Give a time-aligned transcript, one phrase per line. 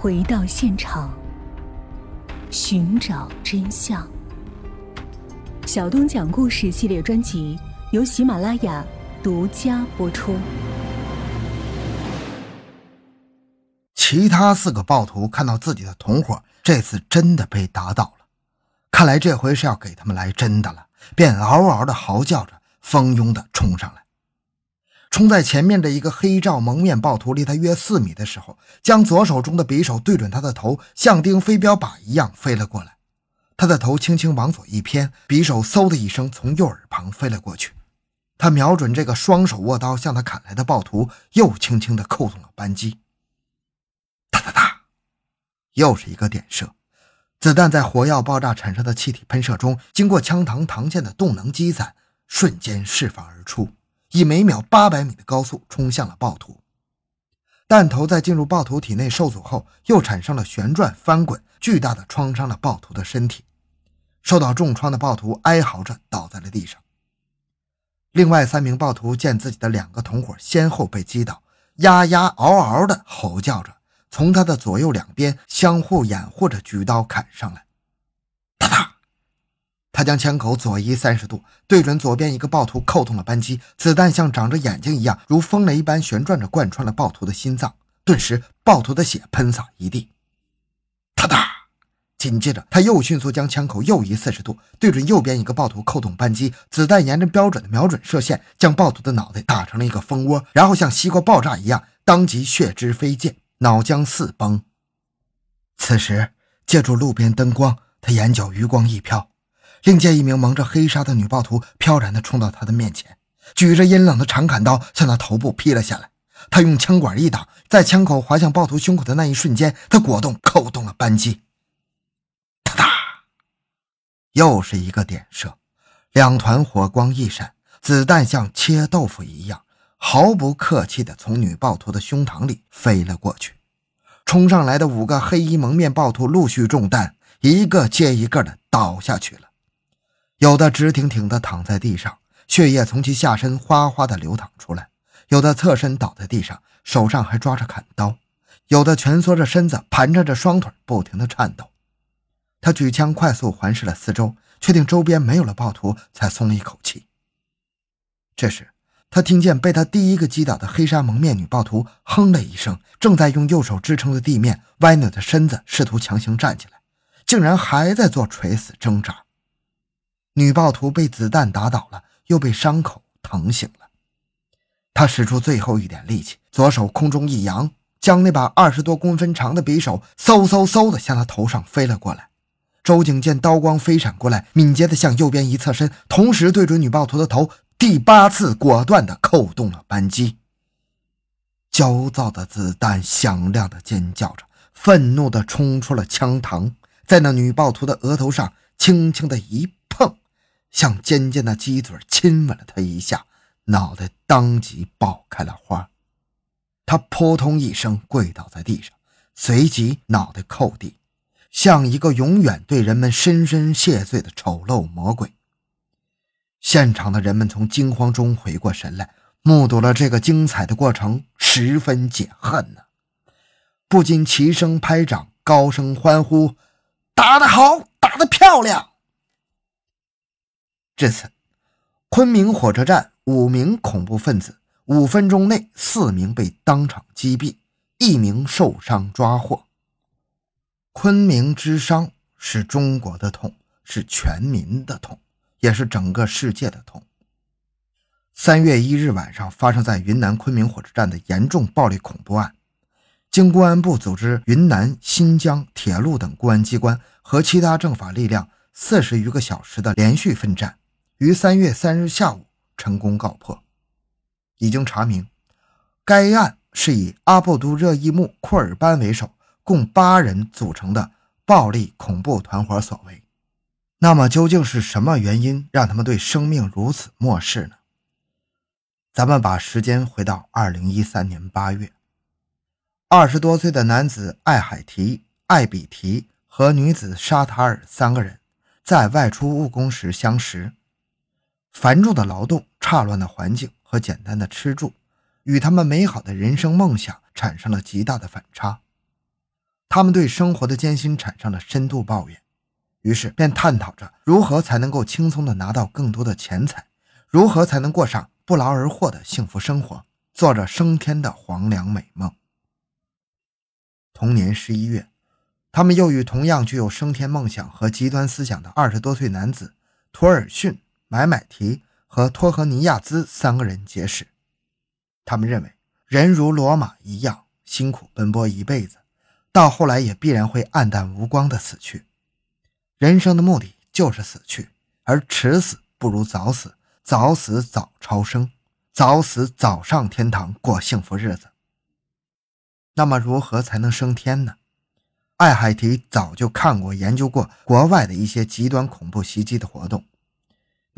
[0.00, 1.12] 回到现场，
[2.52, 4.08] 寻找真相。
[5.66, 7.58] 小东讲故事系列专辑
[7.90, 8.84] 由喜马拉雅
[9.24, 10.36] 独家播出。
[13.96, 18.26] 其他四个暴徒看到自己的同伙这次真的被打倒了，
[18.92, 20.86] 看来这回是要给他们来真的了，
[21.16, 24.02] 便嗷嗷的嚎叫着，蜂拥的冲上来。
[25.18, 32.98] 冲在前面的一个黑罩蒙面暴徒离他约四米的时候，将左手中的匕首对准他的头，像钉飞镖靶一样飞了过来。
[33.56, 37.72] 他的头轻轻往左一偏，匕首嗖的一声从右耳旁飞了过去。
[38.36, 43.00] 他瞄准这个双手握刀向他砍来的暴徒，又轻轻地扣动了扳机。
[44.30, 44.82] 哒哒哒，
[45.74, 46.70] 又是一个点射，
[47.40, 51.96] 子弹在火药爆炸产生的气体喷射中，经过枪膛膛线的动能积攒，
[52.28, 53.70] 瞬间释放而出。
[54.12, 56.60] 以每秒八百米的高速冲向了暴徒，
[57.66, 63.44] 弹头在进入暴徒体内受阻后，又产生了旋转翻滚，巨大的创伤了暴徒的身体。
[64.22, 66.80] 受到重创的暴徒哀嚎着倒在了地上。
[68.12, 71.42] 另外三名暴徒见自己的两个同伙先后被击倒，
[71.76, 73.76] 呀呀嗷嗷的吼叫着，
[74.10, 77.64] 从他的左右两边相互掩护着举刀砍上来。
[79.98, 83.60] 他将枪口左移三十度，对准左边一个暴徒，扣动了扳机。
[83.76, 87.74] 子弹像长着眼睛一样，如风雷一般旋转着，贯穿了暴徒的心脏。
[88.04, 90.12] 顿时，暴徒的血喷洒一地。
[91.16, 91.48] 哒哒！
[92.16, 96.54] 紧接着，他又迅速将枪口右移四十度，对准右边一个暴徒，扣动扳机。
[96.70, 104.62] 子弹沿着标准的瞄准射线，将暴徒的脑袋打成了一个蜂窝，然后像西瓜爆炸一样，当即血汁飞溅，脑浆四崩。
[105.76, 106.30] 此时，
[106.64, 109.30] 借助路边灯光，他眼角余光一飘。
[109.82, 113.16] 另见一名蒙着黑纱的女暴徒飘然地冲到他的面前，
[113.54, 116.10] 举着阴冷的长砍刀向他头部劈了下来。
[116.50, 121.42] 他用枪管一挡，在枪口划向暴徒胸口的那一瞬间，他果断扣动了扳机。
[122.62, 122.86] 哒哒，
[124.32, 125.58] 又是一个点射，
[126.12, 129.62] 两团火光一闪，子弹像切豆腐一样，
[129.96, 133.54] 毫不客气地从女暴徒的胸膛里飞了过去。
[134.24, 139.47] 冲上来的五个黑衣蒙面暴徒陆续中弹，一个接一个的倒下去了。
[140.38, 144.84] 有的直挺挺地躺在地上，血液从其下身哗哗地流淌出来；
[145.28, 148.18] 有的侧身倒在地上，手上还抓着砍刀；
[148.68, 151.70] 有的蜷缩着身子，盘着着双腿，不停地颤抖。
[152.60, 157.06] 他举枪快速环视了四周，确定周边没有了暴徒，才松了一口气。
[158.36, 158.68] 这时，
[159.10, 166.80] 他听见被他第一个击倒的黑纱蒙面女暴徒哼了一声，正在用右手支撑着地面，歪扭着身子，试图强行站起来，
[167.26, 169.24] 竟然还在做垂死挣扎。
[170.38, 173.88] 女暴徒被子弹打倒了，又被伤口疼醒了。
[174.94, 182.28] 他使出最后一点力气，左手空中一扬，将那把二十多公分长的匕首嗖嗖嗖的向他头上飞了过来。
[182.84, 190.38] 周景见刀光飞闪过来，敏捷的向右边一侧身，同时对准女暴徒的头，第八次果断的扣动了扳机。
[191.68, 196.72] 焦躁的子弹响亮的尖叫着，愤怒的冲出了枪膛，
[197.04, 199.72] 在那女暴徒的额头上轻轻的一。
[200.70, 203.26] 像尖尖的鸡嘴亲吻了他一下，
[203.64, 205.90] 脑袋当即爆开了花。
[206.86, 208.92] 他扑通一声跪倒在地上，
[209.34, 210.96] 随即脑袋扣地，
[211.50, 215.32] 像一个永远对人们深深谢罪的丑陋魔鬼。
[216.60, 222.82] 现场的人们从惊慌中回过神来，目睹了这个精彩的过程，十分解恨呢，
[223.88, 226.56] 不禁齐声拍掌，高声欢呼
[227.14, 228.90] ：“打得好，打得漂亮！”
[230.98, 231.30] 至此，
[232.08, 237.58] 昆明火车站五名恐怖分子五分钟内四名被当场击毙，
[237.98, 239.66] 一名受伤抓获。
[240.90, 243.54] 昆明之伤是中国的痛，
[243.84, 245.20] 是全民的痛，
[245.60, 247.00] 也是整个世界的痛。
[248.34, 252.56] 三月一日晚上发生在云南昆明火车站的严重暴力恐怖案，
[253.30, 260.74] 经公安部组织，云南、新疆铁路等公安机关和其他政法力量四十余个小时的连续奋战。
[261.18, 263.64] 于三月三日下午成功告破。
[264.58, 265.28] 已经查明，
[266.04, 269.34] 该案是以阿布都热依木库尔班为首，
[269.64, 271.10] 共八人组成的
[271.44, 273.24] 暴力恐怖团伙所为。
[273.98, 277.76] 那么，究竟是什么原因让他们对生命如此漠视呢？
[279.12, 281.90] 咱们把时间回到二零一三年八月，
[283.08, 288.38] 二十多岁的男子艾海提、艾比提和女子沙塔尔三个人
[288.84, 290.74] 在外出务工时相识。
[291.72, 294.92] 繁重的劳动、差乱的环境和简单的吃住，
[295.44, 298.80] 与他们美好的人生梦想产生了极大的反差。
[299.88, 302.42] 他们对生活的艰辛产生了深度抱怨，
[303.02, 306.86] 于是便探讨着如何才能够轻松的拿到更多的钱财，
[307.28, 310.04] 如何才能过上不劳而获的幸福生活，
[310.34, 312.30] 做着升天的黄粱美梦。
[314.12, 315.08] 同年十一月，
[315.70, 319.74] 他们又与同样具有升天梦想和极端思想的二十多岁男子
[320.12, 324.28] 托尔逊、买买提和托和尼亚兹三个人结识。
[325.24, 325.74] 他们认为，
[326.06, 328.98] 人如罗马一样辛苦奔波一辈子。
[329.50, 332.04] 到后来也必然会黯淡无光的死去。
[332.98, 334.68] 人生的目的就是死去，
[335.04, 338.52] 而迟死不如早死，早死早超生，
[338.92, 341.48] 早死早上天堂过幸福日子。
[342.94, 344.56] 那么如何才能升天呢？
[345.38, 350.04] 艾海提早就看过、研究过国外的一些极端恐怖袭击的活动，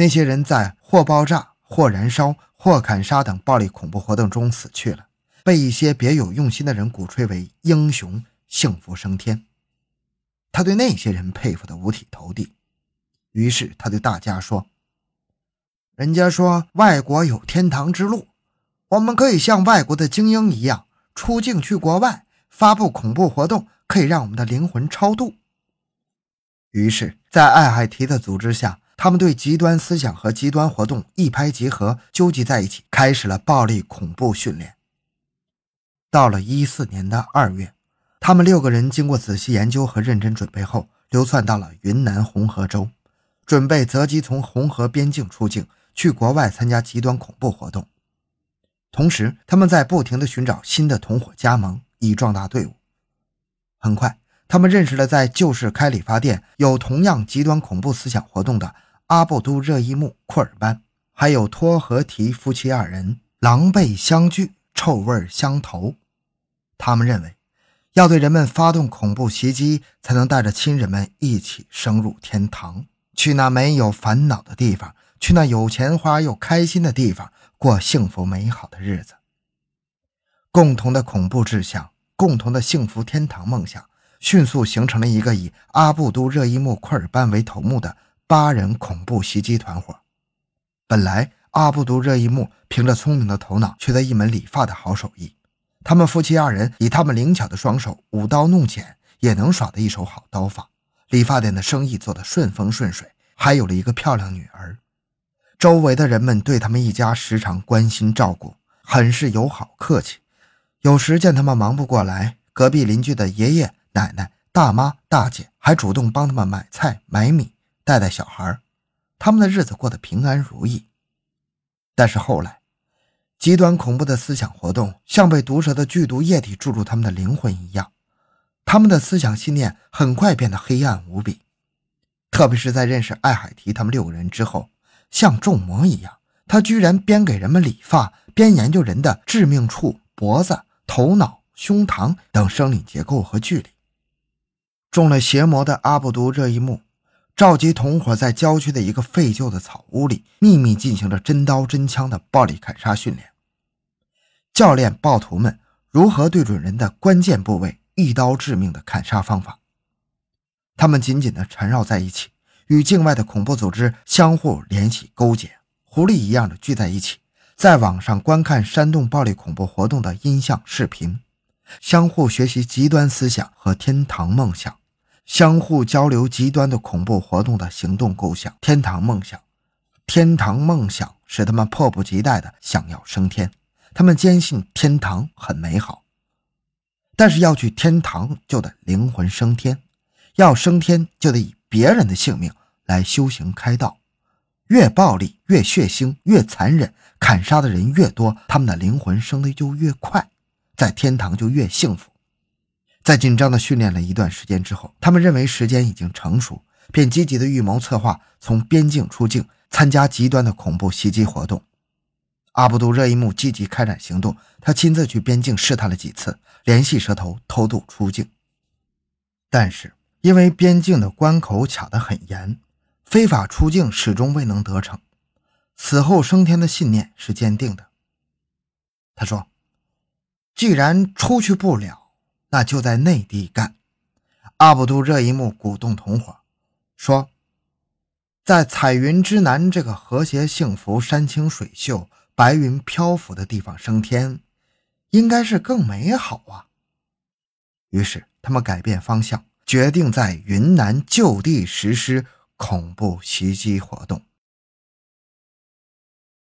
[0.01, 5.09] 那些人在或爆炸、或燃烧、或砍杀等暴力恐怖活动中死去了，
[5.45, 8.25] 被一些别有用心的人鼓吹为英雄。
[8.49, 9.45] 幸福升天，
[10.51, 12.55] 他对那些人佩服的五体投地。
[13.33, 14.67] 于是他对大家说
[15.95, 18.27] ：“人家说外国有天堂之路，
[18.89, 25.35] 我们可以像外国的精英一样出境去国外，发布恐怖活动，可以让我们的灵魂超度。”
[26.73, 34.75] 于是，在艾海提的组织下，他们对极端思想和极端活动一拍即合，纠集在一起，开始了暴力恐怖训练。
[36.11, 37.73] 到了一四年的二月。
[38.21, 42.91] 他们六个人经过仔细研究和认真准备后，流窜到了云南红河州，
[43.47, 47.89] 准备择机从红河边境出境，去国外参加极端恐怖活动。
[48.93, 52.75] 同时，他们在不停地寻找新的同伙加盟，以壮大队伍。
[53.79, 58.75] 很快，他们认识了在旧市开理发店、有同样极端恐怖思想活动的
[59.11, 65.97] 阿布都热依木库尔班，还有托和提夫妻二人，狼狈相聚，臭味相投。
[66.79, 67.35] 他们认为。
[67.95, 72.87] 要对人们发动恐怖袭击，才能带着亲人们一起升入天堂，
[73.17, 79.15] 去那没有烦恼的地方，去那有钱花又开心的地方，过幸福美好的日子。
[80.53, 83.85] 共同的恐怖志向，共同的幸福天堂梦想，
[84.21, 87.97] 迅速形成了一个以阿布都热依木库尔班为头目的
[88.31, 90.03] 八人恐怖袭击团伙。
[90.87, 95.35] 本来，阿布都热依木凭着聪明的头脑，学得一门理发的好手艺。
[95.83, 100.69] 他们夫妻二人以他们灵巧的双手舞刀弄剪，也能耍得一手好刀法。
[101.09, 104.79] 理发店的生意做得顺风顺水，还有了一个漂亮女儿。
[105.59, 108.55] 周围的人们对他们一家时常关心照顾，
[108.85, 110.19] 很是友好客气。
[110.83, 117.55] 有时见他们忙不过来，隔壁邻居的爷爷奶奶、大妈大姐还主动帮他们买菜买米，
[117.91, 118.61] 带带小孩。
[119.19, 120.87] 他们的日子过得平安如意。
[121.97, 122.61] 但是后来，
[123.37, 127.91] 极端恐怖的思想活动像被毒蛇的剧毒液体注入他们的灵魂一样，
[128.65, 131.41] 他们的思想信念很快变得黑暗无比。
[132.31, 134.71] 特别是在认识艾海提他们六个人之后，
[135.11, 143.67] 像中魔一样，他居然边给人们理发，边研究人的致命处——脖子、头脑、胸膛等生理结构和距离。
[144.93, 146.83] 中了邪魔的阿布都这一幕，
[147.41, 153.31] 召集同伙在郊区的一个废旧的草屋里，秘密进行着真刀真枪的暴力砍杀训练。
[154.53, 155.59] 教练暴徒们
[155.89, 159.61] 如何对准人的关键部位一刀致命的砍杀方法？
[160.77, 162.29] 他们紧紧地缠绕在一起，
[162.67, 165.51] 与境外的恐怖组织相互联系勾结，
[165.85, 167.21] 狐狸一样的聚在一起，
[167.57, 171.21] 在网上观看煽动暴力恐怖活动的音像视频，
[171.81, 174.77] 相互学习极端思想和天堂梦想，
[175.31, 178.53] 相互交流极端的恐怖活动的行动构想。
[178.61, 179.41] 天堂梦想，
[180.05, 183.49] 天堂梦想使他们迫不及待地想要升天。
[183.95, 186.03] 他们坚信天堂很美好，
[187.15, 189.81] 但是要去天堂就得灵魂升天，
[190.35, 192.53] 要升天就得以别人的性命
[192.85, 193.99] 来修行开道。
[194.67, 200.29] 越暴力、越血腥、越残忍，砍杀的人越多，他们的灵魂升的就越快，
[200.75, 202.10] 在天堂就越幸福。
[203.03, 211.65] 在紧张的训练了一段时间之后，他们认为时间已经成熟，便积极的预谋策划从边境出境，参加极端的恐怖袭击活动。
[212.53, 218.29] 阿布都热依木积极开展行动，他亲自去边境试探了几次，联系蛇头偷渡出境。
[219.49, 222.61] 但是因为边境的关口卡得很严，
[223.07, 225.01] 非法出境始终未能得逞。
[225.77, 227.87] 死后升天的信念是坚定的。
[229.15, 229.47] 他说
[230.55, 232.00] ：“既然出去不了，
[232.51, 233.75] 那就在内地干。”
[234.59, 236.37] 阿布都热依木鼓动同伙
[236.97, 237.31] 说
[238.45, 244.41] ：“在彩云之南这个和谐幸福、山清水秀。”白云漂浮的地方升天，
[245.11, 246.69] 应该是更美好啊！
[247.91, 252.25] 于是他们改变方向，决定在云南就地实施
[252.57, 254.23] 恐怖袭击活动。